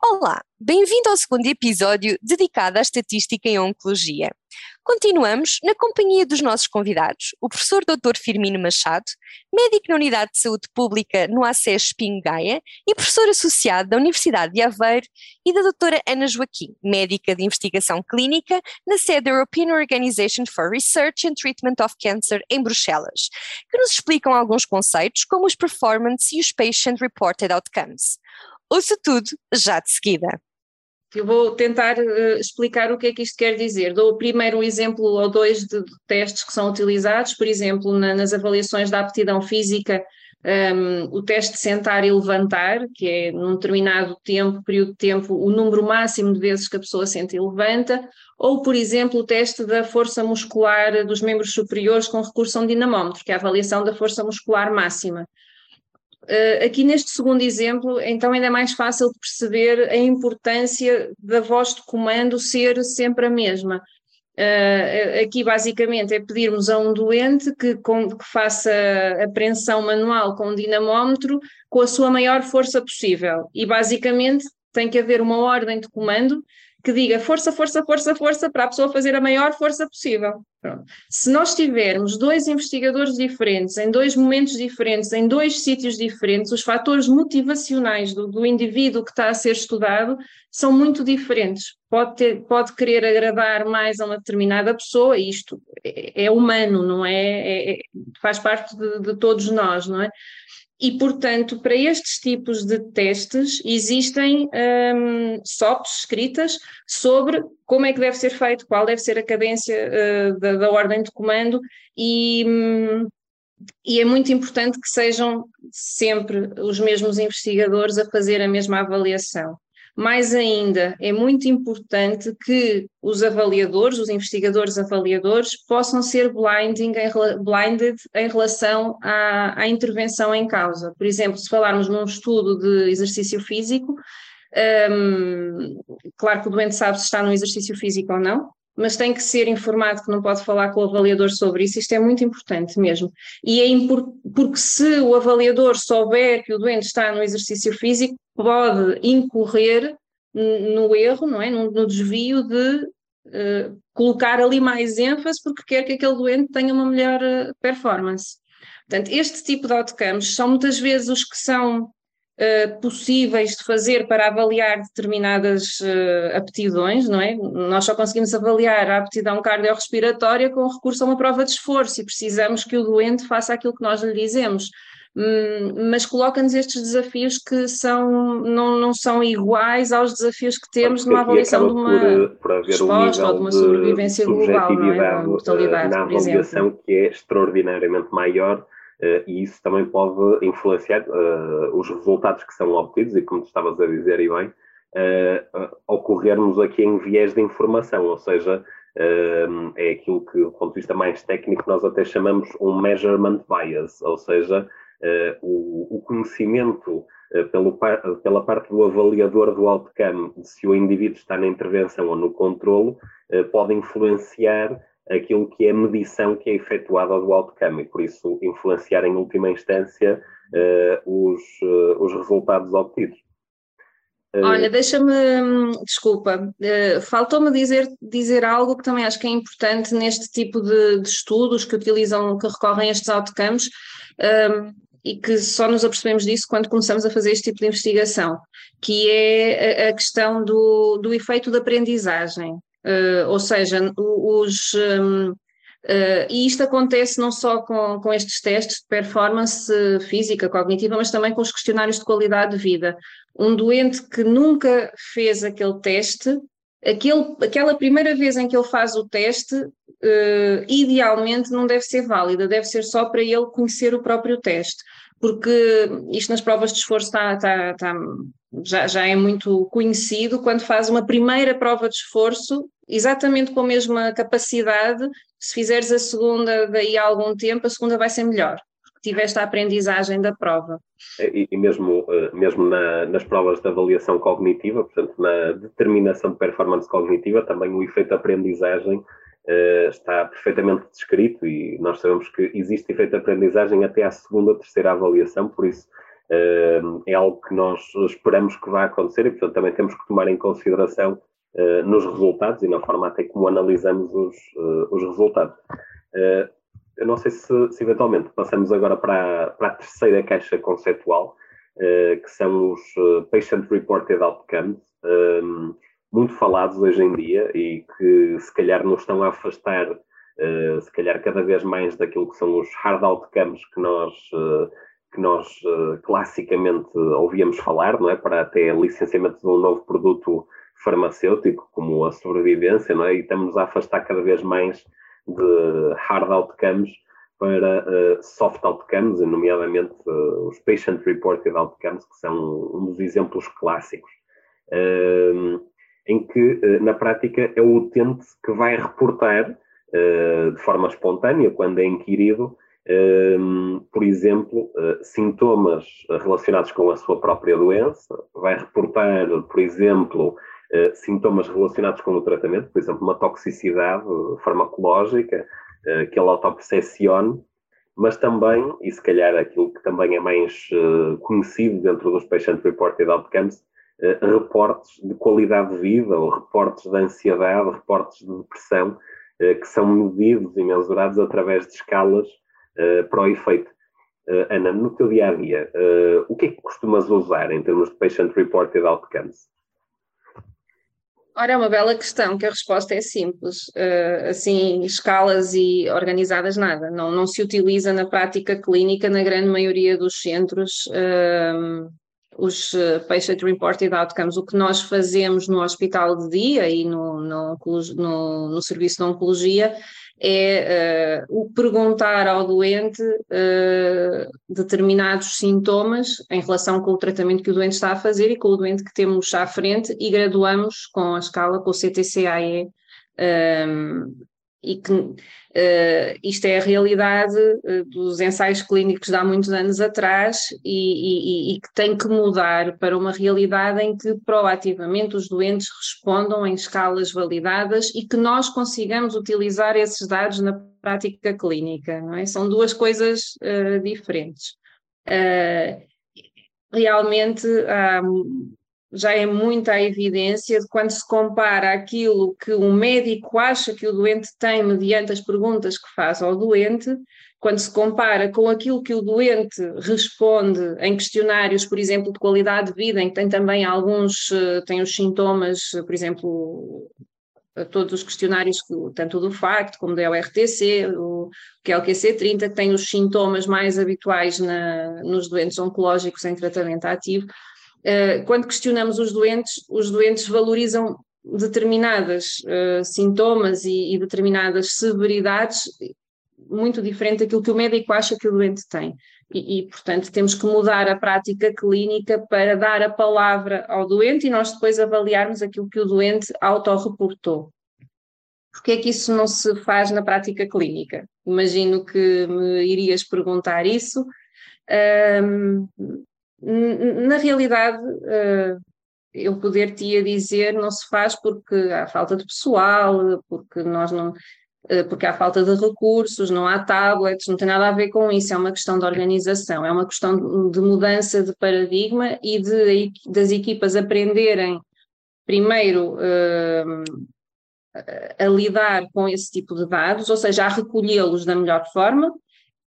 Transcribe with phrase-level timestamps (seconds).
[0.00, 4.30] Olá, bem-vindo ao segundo episódio dedicado à estatística em oncologia.
[4.84, 8.16] Continuamos na companhia dos nossos convidados, o professor Dr.
[8.16, 9.04] Firmino Machado,
[9.52, 14.52] médico na Unidade de Saúde Pública no ACES Espinho Gaia e professor associado da Universidade
[14.52, 15.06] de Aveiro,
[15.44, 20.70] e da doutora Ana Joaquim, médica de investigação clínica na sede da European Organization for
[20.70, 23.28] Research and Treatment of Cancer em Bruxelas,
[23.68, 28.18] que nos explicam alguns conceitos como os performance e os patient reported outcomes.
[28.70, 30.28] Ouça tudo já de seguida.
[31.14, 33.94] Eu vou tentar uh, explicar o que é que isto quer dizer.
[33.94, 38.34] Dou primeiro um exemplo ou dois de, testes que são utilizados, por exemplo, na, nas
[38.34, 40.04] avaliações da aptidão física,
[40.44, 44.98] um, ehm, o teste de sentar e levantar, que é num determinado tempo, período de
[44.98, 48.06] tempo, o número máximo de vezes que a pessoa senta e levanta,
[48.38, 52.66] ou, por exemplo, o teste da força muscular dos membros superiores com recurso a um
[52.66, 55.26] dinamómetro, que é a avaliação da força muscular máxima.
[56.24, 61.40] Uh, aqui neste segundo exemplo, então ainda é mais fácil de perceber a importância da
[61.40, 63.82] voz de comando ser sempre a mesma.
[64.38, 68.70] Uh, aqui basicamente é pedirmos a um doente que, com, que faça
[69.22, 73.48] apreensão manual com um dinamómetro com a sua maior força possível.
[73.54, 76.44] E basicamente tem que haver uma ordem de comando
[76.88, 80.40] que diga força, força, força, força, para a pessoa fazer a maior força possível.
[80.58, 80.84] Pronto.
[81.10, 86.62] Se nós tivermos dois investigadores diferentes, em dois momentos diferentes, em dois sítios diferentes, os
[86.62, 90.16] fatores motivacionais do, do indivíduo que está a ser estudado
[90.50, 91.76] são muito diferentes.
[91.90, 97.04] Pode, ter, pode querer agradar mais a uma determinada pessoa, isto é, é humano, não
[97.04, 97.12] é?
[97.12, 97.70] é?
[97.72, 97.80] é
[98.18, 100.08] faz parte de, de todos nós, não é?
[100.80, 104.48] E, portanto, para estes tipos de testes existem
[104.94, 109.74] um, SOPs escritas sobre como é que deve ser feito, qual deve ser a cadência
[109.74, 111.60] uh, da, da, ordem de comando
[111.96, 113.08] e, um,
[113.84, 119.58] e é muito importante que sejam sempre os mesmos investigadores a fazer a mesma avaliação.
[119.98, 126.92] Mais ainda, é muito importante que os avaliadores, os investigadores avaliadores, possam ser blinding,
[127.42, 130.94] blinded em relação à, à intervenção em causa.
[130.96, 133.96] Por exemplo, se falarmos num estudo de exercício físico,
[134.88, 135.80] um,
[136.16, 139.20] claro que o doente sabe se está no exercício físico ou não, mas tem que
[139.20, 142.78] ser informado que não pode falar com o avaliador sobre isso, isto é muito importante
[142.78, 143.12] mesmo.
[143.44, 148.14] E é impor, porque se o avaliador souber que o doente está no exercício físico,
[148.38, 149.96] pode incorrer
[150.32, 151.50] no erro, não é?
[151.50, 152.84] no, no desvio de
[153.26, 158.36] uh, colocar ali mais ênfase porque quer que aquele doente tenha uma melhor uh, performance.
[158.88, 164.06] Portanto, este tipo de outcomes são muitas vezes os que são uh, possíveis de fazer
[164.06, 167.34] para avaliar determinadas uh, aptidões, não é?
[167.34, 172.04] Nós só conseguimos avaliar a aptidão cardiorrespiratória com recurso a uma prova de esforço e
[172.04, 174.70] precisamos que o doente faça aquilo que nós lhe dizemos.
[175.18, 181.04] Hum, mas coloca-nos estes desafios que são, não, não são iguais aos desafios que temos
[181.04, 185.22] numa avaliação de uma por, por resposta um ou de uma sobrevivência global, não é?
[185.24, 188.64] mortalidade, na avaliação que é extraordinariamente maior
[189.00, 193.46] Uh, e isso também pode influenciar uh, os resultados que são obtidos, e como tu
[193.46, 198.64] estavas a dizer, e bem, uh, ocorrermos aqui em viés de informação, ou seja,
[199.76, 204.02] é aquilo que, do ponto de vista mais técnico, nós até chamamos um measurement bias,
[204.02, 204.68] ou seja,
[205.42, 207.04] o, o, conhecimento
[207.52, 207.78] pelo,
[208.22, 212.32] pela parte do avaliador do outcome de se o indivíduo está na intervenção ou no
[212.32, 212.98] controlo,
[213.52, 218.38] pode influenciar aquilo que é a medição que é efetuada do outcome e, por isso,
[218.42, 220.22] influenciar em última instância
[221.06, 221.42] os,
[221.98, 223.18] os resultados obtidos.
[224.32, 226.52] Eh, Olha, deixa-me, desculpa,
[227.02, 231.64] faltou-me dizer, dizer algo que também acho que é importante neste tipo de, de estudos
[231.64, 233.70] que utilizam, que recorrem a estes outcomes,
[234.20, 234.72] um,
[235.04, 238.38] e que só nos apercebemos disso quando começamos a fazer este tipo de investigação,
[238.80, 242.52] que é a, questão do, do efeito de aprendizagem.
[242.84, 244.72] Uh, ou seja, os.
[244.74, 245.36] Um, uh,
[245.84, 249.72] eh, e isto acontece não só com, com estes testes de performance
[250.08, 252.96] física, cognitiva, mas também com os questionários de qualidade de vida.
[253.38, 256.36] Um doente que nunca fez aquele teste,
[256.84, 259.54] aquele, aquela primeira vez em que ele faz o teste,
[260.02, 264.82] uh, idealmente não deve ser válida, deve ser só para ele conhecer o próprio teste
[265.20, 267.94] porque isto nas provas de esforço está, está, está,
[268.64, 273.66] já, já é muito conhecido, quando faz uma primeira prova de esforço, exatamente com a
[273.66, 275.06] mesma capacidade,
[275.38, 278.58] se fizeres a segunda daí a algum tempo, a segunda vai ser melhor.
[279.02, 280.80] tiveste a aprendizagem da prova.
[281.20, 286.38] E, e mesmo, eh, mesmo na, nas provas de avaliação cognitiva, portanto, na determinação de
[286.38, 289.04] performance cognitiva, também o efeito de aprendizagem
[289.48, 294.54] uh, está perfeitamente descrito e nós sabemos que existe efeito de aprendizagem até à segunda,
[294.54, 295.88] terceira avaliação, por isso
[296.30, 300.28] uh, é algo que nós esperamos que vá acontecer e, portanto, também temos que tomar
[300.28, 301.20] em consideração
[301.54, 304.36] uh, nos resultados e na forma até como analisamos os,
[304.90, 305.56] os resultados.
[306.96, 311.36] eu não sei se, se, eventualmente passamos agora para a, para a terceira caixa conceptual,
[311.76, 312.80] que são os
[313.30, 314.78] Patient Reported Outcomes
[316.12, 320.90] muito falados hoje em dia e que se calhar nos estão a afastar, uh, se
[320.92, 324.70] calhar cada vez mais daquilo que são os hard outcomes que nós, uh,
[325.12, 328.16] que nós uh, classicamente ouvíamos falar, não é?
[328.16, 330.46] Para até licenciamento de um novo produto
[330.82, 333.14] farmacêutico, como a sobrevivência, não é?
[333.14, 334.84] E estamos a afastar cada vez mais
[335.26, 336.90] de hard outcomes
[337.38, 342.34] para uh, soft outcomes, nomeadamente uh, os patient reported outcomes, que são
[342.74, 344.10] um dos exemplos clássicos.
[344.72, 345.60] Uh,
[346.08, 349.56] em que, eh, na prática, é o utente que vai reportar
[349.92, 352.56] eh, de forma espontânea, quando é inquirido,
[352.86, 353.36] eh,
[353.92, 354.70] por exemplo,
[355.02, 360.36] sintomas relacionados com a sua própria doença, vai reportar, por exemplo,
[360.94, 364.04] sintomas relacionados com o tratamento, por exemplo, uma toxicidade
[364.44, 365.46] farmacológica,
[366.12, 367.42] que ele autopercepcione,
[367.96, 370.68] mas também, e se calhar aquilo que também é mais
[371.20, 373.64] conhecido dentro dos Patient Reported Outcomes,
[374.22, 378.98] reportes de qualidade de vida ou reportes de ansiedade, reportes de depressão,
[379.40, 382.28] eh, que são medidos e mensurados através de escalas
[382.76, 383.70] eh, para o efeito.
[384.50, 385.72] Ana, no teu dia a dia,
[386.28, 389.48] o que é que costumas usar em termos de patient reported outcomes?
[391.38, 393.68] Ora, é uma bela questão, que a resposta é simples.
[393.68, 396.90] Uh, assim, escalas e organizadas, nada.
[396.90, 400.86] Não, não se utiliza na prática clínica na grande maioria dos centros.
[400.88, 401.88] Uh,
[402.38, 407.20] os eh, Patient Reported Outcomes, o que nós fazemos no hospital de dia e no,
[407.20, 407.58] no,
[407.96, 409.74] no, no serviço de oncologia
[410.20, 417.50] é uh, o perguntar ao doente uh, determinados sintomas em relação com o tratamento que
[417.52, 420.86] o doente está a fazer e com o doente que temos à frente e graduamos
[420.86, 422.68] com a escala, com o CTCAE,
[423.68, 424.12] um,
[424.62, 425.16] e que uh,
[426.22, 431.54] isto é a realidade uh, dos ensaios clínicos de há muitos anos atrás e, e,
[431.54, 436.54] e, que tem que mudar para uma realidade em que proativamente os doentes respondam em
[436.54, 442.26] escalas validadas e que nós consigamos utilizar esses dados na prática clínica, não é?
[442.26, 444.56] São duas coisas uh, diferentes.
[446.72, 448.02] realmente há
[448.92, 453.92] já é muita evidência de quando se compara aquilo que um médico acha que o
[453.92, 456.96] doente tem mediante as perguntas que faz ao doente,
[457.40, 462.68] quando se compara com aquilo que o doente responde em questionários, por exemplo, de qualidade
[462.68, 466.90] de vida, em que tem também alguns, eh, tem os sintomas, por exemplo,
[467.70, 468.58] todos os questionários,
[468.94, 471.30] tanto do FACT como da ORTC, o
[471.64, 477.57] QLQC30, que tem os sintomas mais habituais na, nos doentes oncológicos em tratamento ativo, eh,
[478.26, 485.64] quando questionamos os doentes, os doentes valorizam determinadas uh, sintomas e, e, determinadas severidades
[486.48, 488.96] muito diferente daquilo que o médico acha que o doente tem.
[489.32, 494.26] E, e, portanto, temos que mudar a prática clínica para dar a palavra ao doente
[494.26, 497.52] e nós depois avaliarmos aquilo que o doente autorreportou.
[498.50, 501.06] Porque é que isso não se faz na prática clínica?
[501.26, 504.06] Imagino que me irias perguntar isso.
[505.22, 505.68] Um,
[506.40, 508.56] na realidade, eh,
[509.12, 514.12] eu poder-te dizer não se faz porque há falta de pessoal, porque nós não
[514.68, 518.10] eh, porque há falta de recursos, não há tablets, não tem nada a ver com
[518.12, 522.92] isso, é uma questão de organização, é uma questão de mudança de paradigma e de,
[523.06, 524.60] das equipas aprenderem
[525.26, 527.08] primeiro uh,
[528.18, 532.12] a lidar com esse tipo de dados, ou seja, a recolhê-los da melhor forma,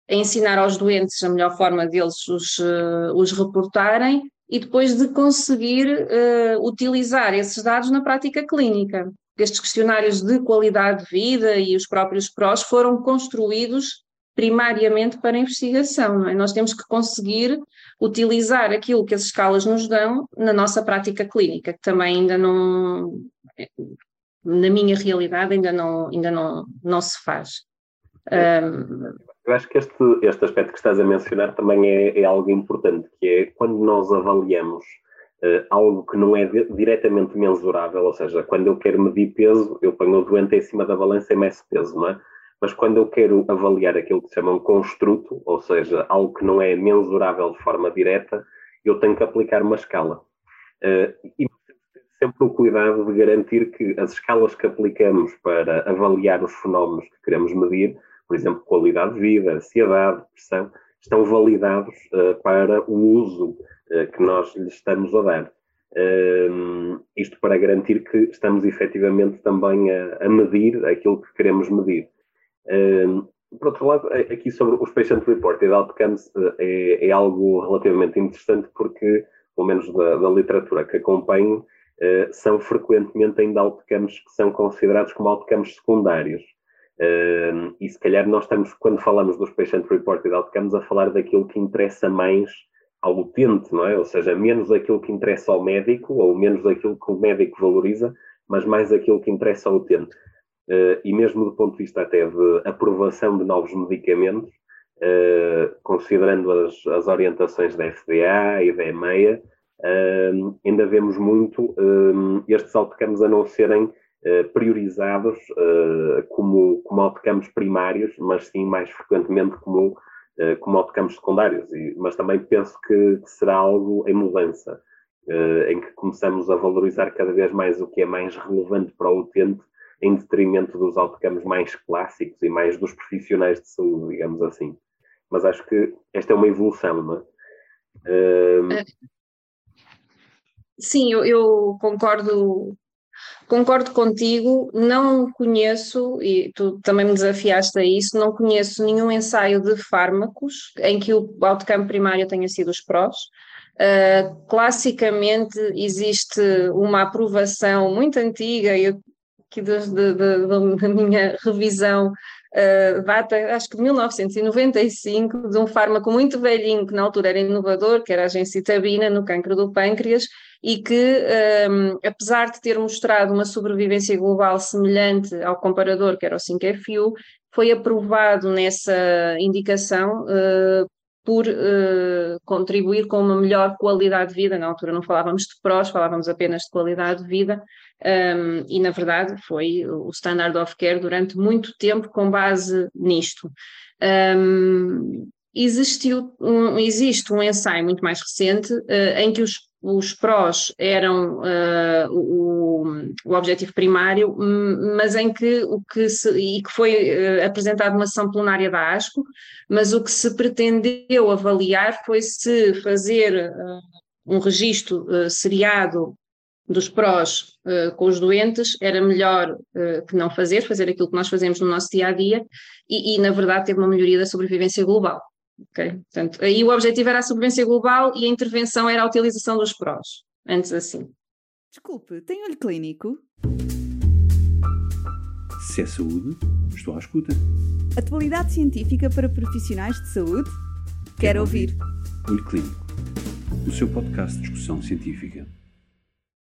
[0.08, 5.08] a ensinar aos doentes a melhor forma deles os, uh, os reportarem e depois de
[5.08, 9.10] conseguir uh, utilizar esses dados na prática clínica.
[9.36, 16.28] Estes questionários de qualidade de vida e os próprios PROS foram construídos primariamente para investigação.
[16.28, 16.34] É?
[16.34, 17.58] Nós temos que conseguir
[18.00, 23.20] utilizar aquilo que as escalas nos dão na nossa prática clínica, que também ainda não,
[24.44, 27.62] na minha realidade, ainda não, ainda não, não se faz.
[28.30, 32.50] Um, eu acho que este, este aspecto que estás a mencionar também é, é algo
[32.50, 34.84] importante, que é quando nós avaliamos
[35.42, 39.78] uh, algo que não é de, diretamente mensurável, ou seja, quando eu quero medir peso,
[39.82, 42.20] eu ponho o doente em cima da balança e meço peso, não é?
[42.60, 46.44] mas quando eu quero avaliar aquilo que se chama um construto, ou seja, algo que
[46.44, 48.44] não é mensurável de forma direta,
[48.84, 50.22] eu tenho que aplicar uma escala.
[50.82, 51.46] Uh, e
[52.18, 57.22] sempre o cuidado de garantir que as escalas que aplicamos para avaliar os fenómenos que
[57.24, 63.56] queremos medir, por exemplo, qualidade de vida, ansiedade, pressão, estão validados uh, para o uso
[63.90, 65.52] uh, que nós lhes estamos a dar.
[65.92, 72.08] Uh, isto para garantir que estamos efetivamente também a, a medir aquilo que queremos medir.
[73.58, 79.24] por outro lado, aqui sobre os Patient Reported Outcomes é, é algo relativamente interessante porque,
[79.54, 81.64] pelo menos da, da literatura que acompanho,
[82.00, 86.42] uh, são frequentemente ainda outcomes que são considerados como outcomes secundários.
[86.98, 91.46] Uh, e se calhar nós estamos, quando falamos dos patient reported outcomes, a falar daquilo
[91.46, 92.50] que interessa mais
[93.02, 93.98] ao utente, não é?
[93.98, 98.14] Ou seja, menos aquilo que interessa ao médico, ou menos aquilo que o médico valoriza,
[98.48, 100.16] mas mais aquilo que interessa ao utente.
[100.68, 104.50] Uh, e mesmo do ponto de vista até de aprovação de novos medicamentos,
[104.98, 109.42] uh, considerando as, as orientações da FDA e da EMEA,
[110.64, 111.74] ainda vemos muito
[112.48, 113.92] estes outcomes a não serem
[114.52, 119.96] priorizados eh, como, como outcomes primários, mas sim mais frequentemente como,
[120.60, 121.72] como outcomes secundários.
[121.72, 124.82] E, mas também penso que, que será algo em mudança,
[125.68, 129.20] em que começamos a valorizar cada vez mais o que é mais relevante para o
[129.20, 129.60] utente
[130.00, 134.76] em detrimento dos outcomes mais clássicos e mais dos profissionais de saúde, digamos assim.
[135.30, 137.22] Mas acho que esta é uma evolução, não é?
[138.06, 138.84] Uh,
[140.78, 142.76] Sim, eu, eu concordo
[143.48, 149.60] Concordo contigo, não conheço, e tu também me desafiaste a isso, não conheço nenhum ensaio
[149.60, 153.16] de fármacos em que o outcome primário tenha sido os prós.
[153.76, 156.40] Uh, classicamente existe
[156.72, 158.98] uma aprovação muito antiga, eu,
[159.48, 162.12] que desde da minha revisão
[163.04, 168.02] data, acho que de 1995, de um fármaco muito velhinho que na altura era inovador,
[168.02, 170.26] que era a gencitabina no cancro do pâncreas,
[170.62, 171.22] e que,
[171.70, 177.12] um, apesar de ter mostrado uma sobrevivência global semelhante ao comparador, que era o 5FU,
[177.54, 180.86] foi aprovado nessa indicação uh,
[181.24, 184.58] por uh, contribuir com uma melhor qualidade de vida.
[184.58, 187.62] Na altura não falávamos de prós, falávamos apenas de qualidade de vida,
[188.04, 193.50] um, e na verdade foi o standard of care durante muito tempo com base nisto.
[194.02, 200.74] Um, existiu um, existe um ensaio muito mais recente uh, em que os os prós
[200.78, 202.84] eram uh, o,
[203.24, 204.34] o objetivo primário,
[204.96, 208.94] mas em que o que se, e que foi uh, apresentado uma sessão plenária da
[208.94, 209.22] ASCO,
[209.68, 213.52] mas o que se pretendeu avaliar foi se fazer
[214.26, 216.16] um registro seriado
[216.68, 217.54] dos prós
[217.96, 219.56] com os doentes era melhor
[220.08, 222.44] que não fazer, fazer aquilo que nós fazemos no nosso dia a dia,
[222.88, 225.20] e, e na verdade teve uma melhoria da sobrevivência global.
[225.70, 229.56] Ok, portanto, aí o objetivo era a sobrevivência global e a intervenção era a utilização
[229.56, 231.08] dos prós, antes assim.
[231.72, 233.18] Desculpe, tem olho clínico?
[235.68, 236.36] Se é saúde,
[236.74, 237.32] estou à escuta.
[237.96, 240.50] Atualidade científica para profissionais de saúde?
[240.50, 241.70] Quero, Quero ouvir.
[241.70, 242.30] ouvir.
[242.30, 242.86] Olho Clínico,
[243.66, 245.46] o seu podcast de discussão científica.